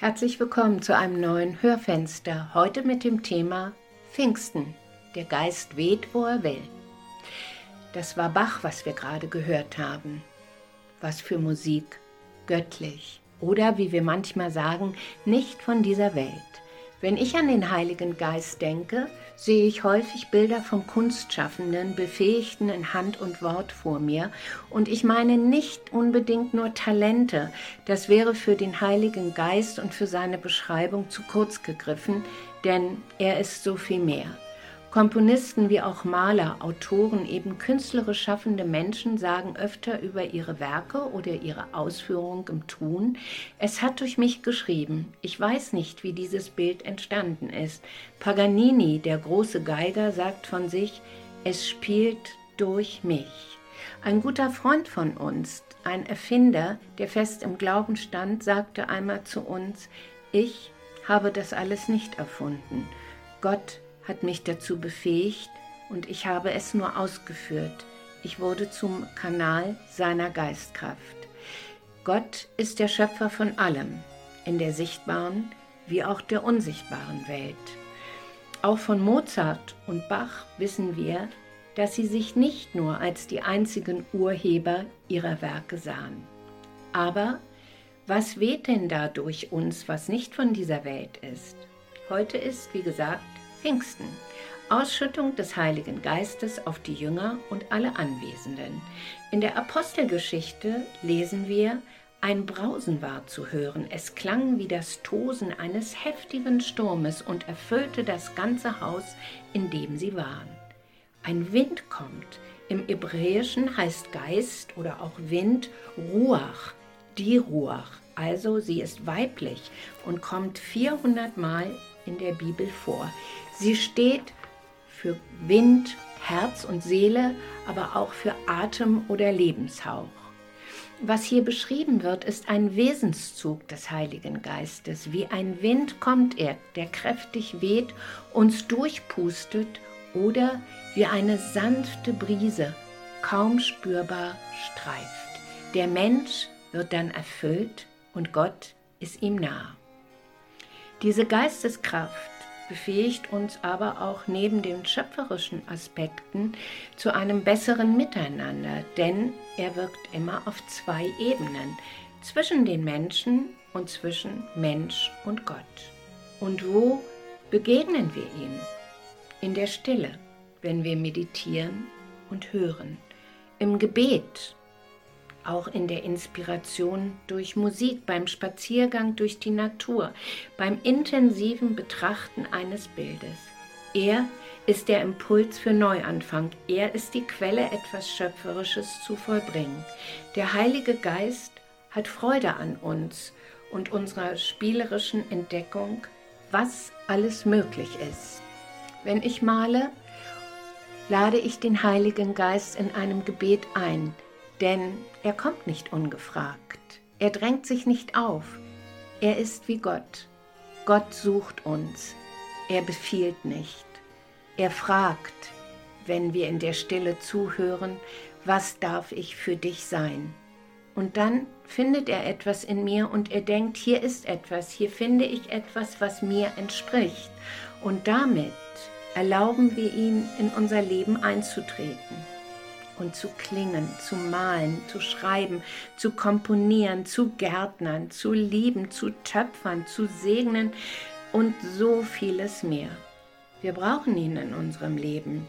Herzlich 0.00 0.40
willkommen 0.40 0.80
zu 0.80 0.96
einem 0.96 1.20
neuen 1.20 1.60
Hörfenster. 1.60 2.54
Heute 2.54 2.84
mit 2.84 3.04
dem 3.04 3.22
Thema 3.22 3.72
Pfingsten. 4.10 4.74
Der 5.14 5.24
Geist 5.24 5.76
weht, 5.76 6.14
wo 6.14 6.24
er 6.24 6.42
will. 6.42 6.62
Das 7.92 8.16
war 8.16 8.30
Bach, 8.30 8.64
was 8.64 8.86
wir 8.86 8.94
gerade 8.94 9.28
gehört 9.28 9.76
haben. 9.76 10.22
Was 11.02 11.20
für 11.20 11.36
Musik. 11.36 12.00
Göttlich. 12.46 13.20
Oder 13.42 13.76
wie 13.76 13.92
wir 13.92 14.00
manchmal 14.00 14.50
sagen, 14.50 14.94
nicht 15.26 15.60
von 15.60 15.82
dieser 15.82 16.14
Welt. 16.14 16.49
Wenn 17.00 17.16
ich 17.16 17.34
an 17.34 17.48
den 17.48 17.70
Heiligen 17.70 18.18
Geist 18.18 18.60
denke, 18.60 19.06
sehe 19.34 19.66
ich 19.66 19.84
häufig 19.84 20.28
Bilder 20.28 20.60
von 20.60 20.86
Kunstschaffenden, 20.86 21.94
Befähigten 21.94 22.68
in 22.68 22.92
Hand 22.92 23.18
und 23.18 23.40
Wort 23.40 23.72
vor 23.72 24.00
mir. 24.00 24.30
Und 24.68 24.86
ich 24.86 25.02
meine 25.02 25.38
nicht 25.38 25.94
unbedingt 25.94 26.52
nur 26.52 26.74
Talente. 26.74 27.50
Das 27.86 28.10
wäre 28.10 28.34
für 28.34 28.54
den 28.54 28.82
Heiligen 28.82 29.32
Geist 29.32 29.78
und 29.78 29.94
für 29.94 30.06
seine 30.06 30.36
Beschreibung 30.36 31.08
zu 31.08 31.22
kurz 31.22 31.62
gegriffen, 31.62 32.22
denn 32.64 32.98
er 33.18 33.40
ist 33.40 33.64
so 33.64 33.76
viel 33.76 34.00
mehr. 34.00 34.26
Komponisten 34.90 35.70
wie 35.70 35.80
auch 35.80 36.02
Maler, 36.02 36.56
Autoren, 36.58 37.24
eben 37.24 37.58
künstlerisch 37.58 38.22
schaffende 38.22 38.64
Menschen 38.64 39.18
sagen 39.18 39.56
öfter 39.56 40.00
über 40.00 40.24
ihre 40.24 40.58
Werke 40.58 41.12
oder 41.12 41.30
ihre 41.30 41.72
Ausführung 41.72 42.48
im 42.48 42.66
Tun, 42.66 43.16
es 43.60 43.82
hat 43.82 44.00
durch 44.00 44.18
mich 44.18 44.42
geschrieben. 44.42 45.12
Ich 45.20 45.38
weiß 45.38 45.74
nicht, 45.74 46.02
wie 46.02 46.12
dieses 46.12 46.48
Bild 46.48 46.84
entstanden 46.84 47.50
ist. 47.50 47.84
Paganini, 48.18 48.98
der 48.98 49.18
große 49.18 49.62
Geiger, 49.62 50.10
sagt 50.10 50.48
von 50.48 50.68
sich, 50.68 51.00
es 51.44 51.68
spielt 51.68 52.36
durch 52.56 53.04
mich. 53.04 53.58
Ein 54.02 54.20
guter 54.20 54.50
Freund 54.50 54.88
von 54.88 55.16
uns, 55.16 55.62
ein 55.84 56.04
Erfinder, 56.04 56.80
der 56.98 57.06
fest 57.06 57.44
im 57.44 57.58
Glauben 57.58 57.94
stand, 57.94 58.42
sagte 58.42 58.88
einmal 58.88 59.22
zu 59.22 59.40
uns, 59.40 59.88
ich 60.32 60.72
habe 61.06 61.30
das 61.30 61.52
alles 61.52 61.88
nicht 61.88 62.18
erfunden. 62.18 62.88
Gott 63.40 63.80
hat 64.06 64.22
mich 64.22 64.42
dazu 64.42 64.78
befähigt 64.78 65.50
und 65.88 66.08
ich 66.08 66.26
habe 66.26 66.52
es 66.52 66.74
nur 66.74 66.96
ausgeführt. 66.96 67.84
Ich 68.22 68.38
wurde 68.38 68.70
zum 68.70 69.06
Kanal 69.14 69.76
seiner 69.90 70.30
Geistkraft. 70.30 70.98
Gott 72.04 72.48
ist 72.56 72.78
der 72.78 72.88
Schöpfer 72.88 73.30
von 73.30 73.58
allem, 73.58 74.00
in 74.44 74.58
der 74.58 74.72
sichtbaren 74.72 75.50
wie 75.86 76.04
auch 76.04 76.20
der 76.20 76.44
unsichtbaren 76.44 77.26
Welt. 77.28 77.56
Auch 78.62 78.78
von 78.78 79.00
Mozart 79.00 79.74
und 79.86 80.08
Bach 80.08 80.44
wissen 80.58 80.96
wir, 80.96 81.28
dass 81.74 81.94
sie 81.94 82.06
sich 82.06 82.36
nicht 82.36 82.74
nur 82.74 82.98
als 82.98 83.26
die 83.26 83.42
einzigen 83.42 84.04
Urheber 84.12 84.84
ihrer 85.08 85.40
Werke 85.42 85.78
sahen. 85.78 86.26
Aber 86.92 87.40
was 88.06 88.40
weht 88.40 88.66
denn 88.66 88.88
da 88.88 89.08
durch 89.08 89.52
uns, 89.52 89.88
was 89.88 90.08
nicht 90.08 90.34
von 90.34 90.52
dieser 90.52 90.84
Welt 90.84 91.18
ist? 91.18 91.56
Heute 92.08 92.38
ist, 92.38 92.72
wie 92.74 92.82
gesagt, 92.82 93.22
Pfingsten, 93.60 94.06
Ausschüttung 94.70 95.36
des 95.36 95.54
Heiligen 95.56 96.00
Geistes 96.00 96.66
auf 96.66 96.78
die 96.78 96.94
Jünger 96.94 97.36
und 97.50 97.70
alle 97.70 97.96
Anwesenden. 97.96 98.80
In 99.30 99.42
der 99.42 99.58
Apostelgeschichte 99.58 100.86
lesen 101.02 101.46
wir, 101.46 101.82
ein 102.22 102.46
Brausen 102.46 103.02
war 103.02 103.26
zu 103.26 103.52
hören, 103.52 103.86
es 103.90 104.14
klang 104.14 104.58
wie 104.58 104.68
das 104.68 105.02
Tosen 105.02 105.52
eines 105.58 106.04
heftigen 106.04 106.62
Sturmes 106.62 107.20
und 107.20 107.48
erfüllte 107.48 108.02
das 108.02 108.34
ganze 108.34 108.80
Haus, 108.80 109.14
in 109.52 109.68
dem 109.70 109.98
sie 109.98 110.14
waren. 110.14 110.48
Ein 111.22 111.52
Wind 111.52 111.90
kommt, 111.90 112.38
im 112.70 112.86
Hebräischen 112.86 113.76
heißt 113.76 114.10
Geist 114.12 114.76
oder 114.78 115.02
auch 115.02 115.12
Wind 115.18 115.68
Ruach, 115.98 116.72
die 117.18 117.36
Ruach, 117.36 117.90
also 118.14 118.58
sie 118.58 118.80
ist 118.80 119.06
weiblich 119.06 119.70
und 120.06 120.22
kommt 120.22 120.58
400 120.58 121.36
Mal 121.36 121.70
in 122.10 122.18
der 122.18 122.32
Bibel 122.32 122.66
vor. 122.66 123.10
Sie 123.58 123.76
steht 123.76 124.32
für 124.88 125.16
Wind, 125.46 125.96
Herz 126.22 126.64
und 126.64 126.82
Seele, 126.82 127.34
aber 127.66 127.96
auch 127.96 128.12
für 128.12 128.34
Atem 128.46 129.04
oder 129.08 129.32
Lebenshauch. 129.32 130.08
Was 131.02 131.24
hier 131.24 131.42
beschrieben 131.42 132.02
wird, 132.02 132.24
ist 132.24 132.50
ein 132.50 132.76
Wesenszug 132.76 133.66
des 133.68 133.90
Heiligen 133.90 134.42
Geistes. 134.42 135.12
Wie 135.12 135.26
ein 135.26 135.62
Wind 135.62 135.98
kommt 135.98 136.38
er, 136.38 136.58
der 136.76 136.86
kräftig 136.86 137.62
weht, 137.62 137.94
uns 138.34 138.66
durchpustet 138.66 139.80
oder 140.12 140.60
wie 140.94 141.06
eine 141.06 141.38
sanfte 141.38 142.12
Brise, 142.12 142.74
kaum 143.22 143.60
spürbar 143.60 144.36
streift. 144.66 145.74
Der 145.74 145.86
Mensch 145.86 146.48
wird 146.72 146.92
dann 146.92 147.10
erfüllt 147.10 147.86
und 148.12 148.32
Gott 148.34 148.74
ist 148.98 149.22
ihm 149.22 149.36
nah. 149.36 149.74
Diese 151.02 151.24
Geisteskraft 151.24 152.30
befähigt 152.68 153.32
uns 153.32 153.58
aber 153.62 154.00
auch 154.02 154.26
neben 154.26 154.62
den 154.62 154.84
schöpferischen 154.84 155.62
Aspekten 155.66 156.52
zu 156.96 157.14
einem 157.14 157.42
besseren 157.42 157.96
Miteinander, 157.96 158.84
denn 158.96 159.32
er 159.56 159.74
wirkt 159.76 159.98
immer 160.12 160.42
auf 160.44 160.62
zwei 160.68 161.06
Ebenen, 161.18 161.76
zwischen 162.22 162.64
den 162.66 162.84
Menschen 162.84 163.48
und 163.72 163.88
zwischen 163.88 164.44
Mensch 164.54 165.10
und 165.24 165.46
Gott. 165.46 165.56
Und 166.38 166.66
wo 166.66 167.02
begegnen 167.50 168.14
wir 168.14 168.24
ihm? 168.42 168.60
In 169.40 169.54
der 169.54 169.66
Stille, 169.66 170.18
wenn 170.60 170.84
wir 170.84 170.96
meditieren 170.96 171.86
und 172.30 172.52
hören, 172.52 172.98
im 173.58 173.78
Gebet, 173.78 174.54
auch 175.44 175.68
in 175.68 175.88
der 175.88 176.02
Inspiration 176.04 177.16
durch 177.26 177.56
Musik, 177.56 178.06
beim 178.06 178.26
Spaziergang 178.26 179.16
durch 179.16 179.38
die 179.38 179.50
Natur, 179.50 180.12
beim 180.56 180.78
intensiven 180.82 181.76
Betrachten 181.76 182.46
eines 182.50 182.88
Bildes. 182.88 183.38
Er 183.94 184.26
ist 184.66 184.88
der 184.88 185.02
Impuls 185.02 185.58
für 185.58 185.72
Neuanfang. 185.72 186.50
Er 186.68 186.94
ist 186.94 187.14
die 187.14 187.22
Quelle, 187.22 187.64
etwas 187.72 188.08
Schöpferisches 188.08 189.02
zu 189.04 189.16
vollbringen. 189.16 189.84
Der 190.36 190.52
Heilige 190.52 190.94
Geist 190.94 191.52
hat 191.90 192.06
Freude 192.06 192.54
an 192.54 192.76
uns 192.76 193.32
und 193.72 193.90
unserer 193.90 194.36
spielerischen 194.36 195.28
Entdeckung, 195.30 196.06
was 196.50 196.92
alles 197.08 197.44
möglich 197.44 197.88
ist. 198.08 198.42
Wenn 199.02 199.22
ich 199.22 199.42
male, 199.42 199.90
lade 201.08 201.38
ich 201.38 201.58
den 201.58 201.82
Heiligen 201.82 202.34
Geist 202.34 202.78
in 202.78 202.94
einem 202.94 203.24
Gebet 203.24 203.66
ein, 203.74 204.14
denn 204.60 204.98
er 205.22 205.32
kommt 205.32 205.66
nicht 205.66 205.92
ungefragt. 205.92 207.00
Er 207.18 207.30
drängt 207.30 207.66
sich 207.66 207.86
nicht 207.86 208.16
auf. 208.16 208.44
Er 209.20 209.36
ist 209.36 209.68
wie 209.68 209.78
Gott. 209.78 210.28
Gott 210.86 211.12
sucht 211.12 211.66
uns. 211.66 212.14
Er 212.68 212.82
befiehlt 212.82 213.44
nicht. 213.44 213.84
Er 214.56 214.70
fragt, 214.70 215.50
wenn 216.06 216.32
wir 216.34 216.48
in 216.48 216.58
der 216.58 216.72
Stille 216.72 217.18
zuhören, 217.18 217.96
was 218.44 218.78
darf 218.78 219.12
ich 219.12 219.36
für 219.36 219.56
dich 219.56 219.84
sein? 219.84 220.34
Und 220.94 221.16
dann 221.16 221.46
findet 221.64 222.08
er 222.08 222.26
etwas 222.26 222.64
in 222.64 222.84
mir 222.84 223.10
und 223.10 223.30
er 223.30 223.42
denkt, 223.42 223.76
hier 223.76 224.02
ist 224.02 224.26
etwas, 224.26 224.70
hier 224.70 224.90
finde 224.90 225.24
ich 225.24 225.50
etwas, 225.50 226.00
was 226.00 226.20
mir 226.20 226.52
entspricht. 226.56 227.30
Und 227.82 228.08
damit 228.08 228.52
erlauben 229.14 229.76
wir 229.76 229.92
ihm, 229.94 230.28
in 230.38 230.50
unser 230.56 230.82
Leben 230.82 231.22
einzutreten 231.22 232.16
und 233.00 233.16
zu 233.16 233.28
klingen, 233.28 233.88
zu 234.06 234.14
malen, 234.14 234.80
zu 234.88 235.00
schreiben, 235.00 235.62
zu 235.96 236.12
komponieren, 236.12 237.06
zu 237.06 237.30
gärtnern, 237.30 238.10
zu 238.10 238.32
lieben, 238.32 238.90
zu 238.90 239.10
töpfern, 239.24 239.86
zu 239.86 240.06
segnen 240.06 240.72
und 241.32 241.54
so 241.76 242.02
vieles 242.02 242.62
mehr. 242.62 242.90
Wir 243.62 243.72
brauchen 243.72 244.16
ihn 244.16 244.36
in 244.36 244.54
unserem 244.54 244.96
Leben. 244.96 245.46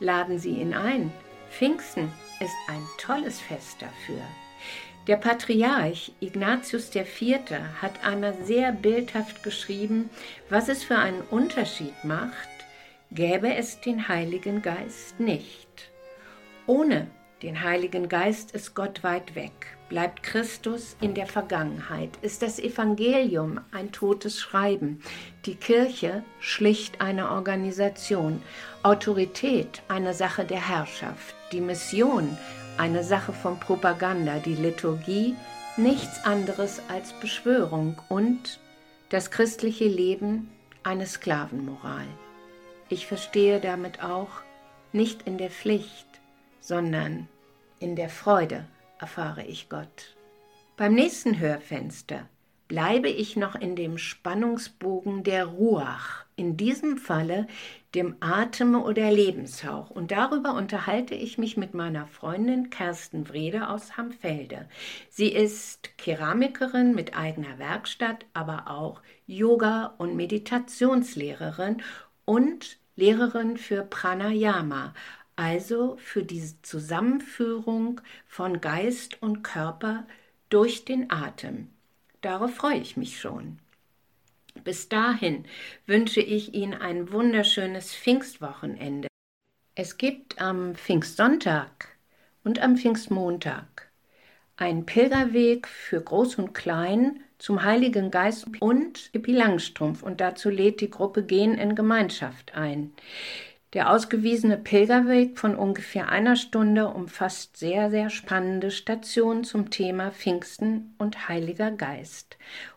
Laden 0.00 0.38
Sie 0.38 0.60
ihn 0.60 0.74
ein. 0.74 1.12
Pfingsten 1.50 2.10
ist 2.40 2.54
ein 2.68 2.82
tolles 2.98 3.40
Fest 3.40 3.76
dafür. 3.80 4.22
Der 5.06 5.16
Patriarch 5.16 6.12
Ignatius 6.20 6.94
IV. 6.94 7.40
hat 7.80 8.04
einmal 8.04 8.34
sehr 8.44 8.72
bildhaft 8.72 9.42
geschrieben, 9.42 10.10
was 10.48 10.68
es 10.68 10.84
für 10.84 10.96
einen 10.96 11.22
Unterschied 11.22 12.04
macht, 12.04 12.48
gäbe 13.10 13.54
es 13.54 13.80
den 13.80 14.08
Heiligen 14.08 14.62
Geist 14.62 15.18
nicht. 15.18 15.91
Ohne 16.66 17.08
den 17.42 17.64
Heiligen 17.64 18.08
Geist 18.08 18.52
ist 18.52 18.74
Gott 18.74 19.02
weit 19.02 19.34
weg, 19.34 19.76
bleibt 19.88 20.22
Christus 20.22 20.96
in 21.00 21.12
der 21.12 21.26
Vergangenheit, 21.26 22.10
ist 22.22 22.40
das 22.40 22.60
Evangelium 22.60 23.60
ein 23.72 23.90
totes 23.90 24.40
Schreiben, 24.40 25.02
die 25.44 25.56
Kirche 25.56 26.22
schlicht 26.38 27.00
eine 27.00 27.30
Organisation, 27.32 28.40
Autorität 28.84 29.82
eine 29.88 30.14
Sache 30.14 30.44
der 30.44 30.68
Herrschaft, 30.68 31.34
die 31.50 31.60
Mission 31.60 32.38
eine 32.78 33.02
Sache 33.02 33.32
von 33.32 33.58
Propaganda, 33.58 34.38
die 34.38 34.54
Liturgie 34.54 35.34
nichts 35.76 36.24
anderes 36.24 36.80
als 36.88 37.12
Beschwörung 37.14 38.00
und 38.08 38.60
das 39.08 39.32
christliche 39.32 39.88
Leben 39.88 40.48
eine 40.84 41.06
Sklavenmoral. 41.06 42.06
Ich 42.88 43.08
verstehe 43.08 43.58
damit 43.58 44.02
auch 44.02 44.30
nicht 44.92 45.22
in 45.22 45.38
der 45.38 45.50
Pflicht, 45.50 46.06
sondern 46.62 47.28
in 47.80 47.96
der 47.96 48.08
Freude 48.08 48.64
erfahre 48.98 49.44
ich 49.44 49.68
Gott. 49.68 50.16
Beim 50.78 50.94
nächsten 50.94 51.38
Hörfenster 51.38 52.28
bleibe 52.68 53.10
ich 53.10 53.36
noch 53.36 53.54
in 53.54 53.76
dem 53.76 53.98
Spannungsbogen 53.98 55.24
der 55.24 55.44
Ruach, 55.44 56.24
in 56.36 56.56
diesem 56.56 56.96
Falle 56.96 57.46
dem 57.94 58.16
Atem 58.20 58.74
oder 58.76 59.10
Lebenshauch. 59.10 59.90
Und 59.90 60.10
darüber 60.10 60.54
unterhalte 60.54 61.14
ich 61.14 61.36
mich 61.36 61.58
mit 61.58 61.74
meiner 61.74 62.06
Freundin 62.06 62.70
Kersten 62.70 63.28
Wrede 63.28 63.68
aus 63.68 63.98
Hamfelde. 63.98 64.68
Sie 65.10 65.28
ist 65.28 65.98
Keramikerin 65.98 66.94
mit 66.94 67.14
eigener 67.14 67.58
Werkstatt, 67.58 68.24
aber 68.32 68.70
auch 68.70 69.02
Yoga- 69.26 69.94
und 69.98 70.16
Meditationslehrerin 70.16 71.82
und 72.24 72.78
Lehrerin 72.96 73.58
für 73.58 73.82
Pranayama, 73.82 74.94
also 75.42 75.96
für 75.96 76.22
diese 76.22 76.62
Zusammenführung 76.62 78.00
von 78.28 78.60
Geist 78.60 79.20
und 79.20 79.42
Körper 79.42 80.06
durch 80.50 80.84
den 80.84 81.10
Atem. 81.10 81.68
Darauf 82.20 82.54
freue 82.54 82.78
ich 82.78 82.96
mich 82.96 83.20
schon. 83.20 83.58
Bis 84.62 84.88
dahin 84.88 85.44
wünsche 85.84 86.20
ich 86.20 86.54
Ihnen 86.54 86.74
ein 86.74 87.10
wunderschönes 87.10 87.92
Pfingstwochenende. 87.92 89.08
Es 89.74 89.98
gibt 89.98 90.40
am 90.40 90.76
Pfingstsonntag 90.76 91.88
und 92.44 92.60
am 92.60 92.76
Pfingstmontag 92.76 93.90
einen 94.56 94.86
Pilgerweg 94.86 95.66
für 95.66 96.00
Groß 96.00 96.36
und 96.36 96.54
Klein 96.54 97.18
zum 97.38 97.64
Heiligen 97.64 98.12
Geist 98.12 98.46
und 98.60 99.10
Pippi 99.10 99.32
Langstrumpf 99.32 100.04
und 100.04 100.20
dazu 100.20 100.50
lädt 100.50 100.80
die 100.80 100.90
Gruppe 100.90 101.24
Gehen 101.24 101.58
in 101.58 101.74
Gemeinschaft 101.74 102.54
ein. 102.54 102.92
Der 103.72 103.90
ausgewiesene 103.90 104.58
Pilgerweg 104.58 105.38
von 105.38 105.56
ungefähr 105.56 106.10
einer 106.10 106.36
Stunde 106.36 106.88
umfasst 106.88 107.56
sehr, 107.56 107.90
sehr 107.90 108.10
spannende 108.10 108.70
Stationen 108.70 109.44
zum 109.44 109.70
Thema 109.70 110.10
Pfingsten 110.10 110.94
und 110.98 111.28
Heiliger 111.28 111.70
Geist. 111.70 112.36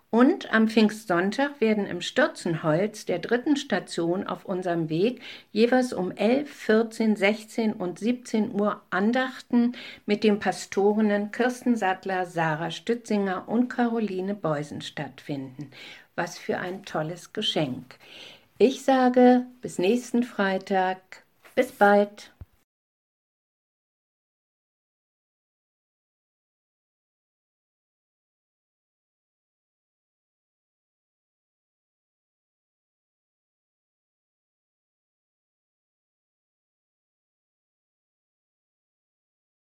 Und 0.10 0.54
am 0.54 0.70
Pfingstsonntag 0.70 1.60
werden 1.60 1.86
im 1.86 2.00
Stürzenholz 2.00 3.06
der 3.06 3.20
dritten 3.20 3.58
Station 3.58 4.26
auf 4.26 4.46
unserem 4.46 4.88
Weg 4.88 5.22
jeweils 5.52 5.92
um 5.92 6.12
11, 6.12 6.50
14, 6.50 7.16
16 7.18 7.74
und 7.74 8.00
17 8.00 8.58
Uhr 8.58 8.82
Andachten 8.92 9.74
mit 10.06 10.24
den 10.24 10.40
Pastorinnen 10.40 11.34
Kirsten 11.34 11.76
Sattler, 11.76 12.26
Sarah 12.26 12.72
Stützinger 12.72 13.50
und 13.50 13.68
Caroline 13.68 14.36
Beusen 14.36 14.80
stattfinden. 14.80 15.72
Was 16.16 16.38
für 16.38 16.60
ein 16.60 16.86
tolles 16.86 17.34
Geschenk. 17.34 17.98
Ich 18.58 18.84
sage 18.84 19.46
bis 19.60 19.80
nächsten 19.80 20.24
Freitag. 20.24 21.26
Bis 21.56 21.74
bald. 21.74 22.35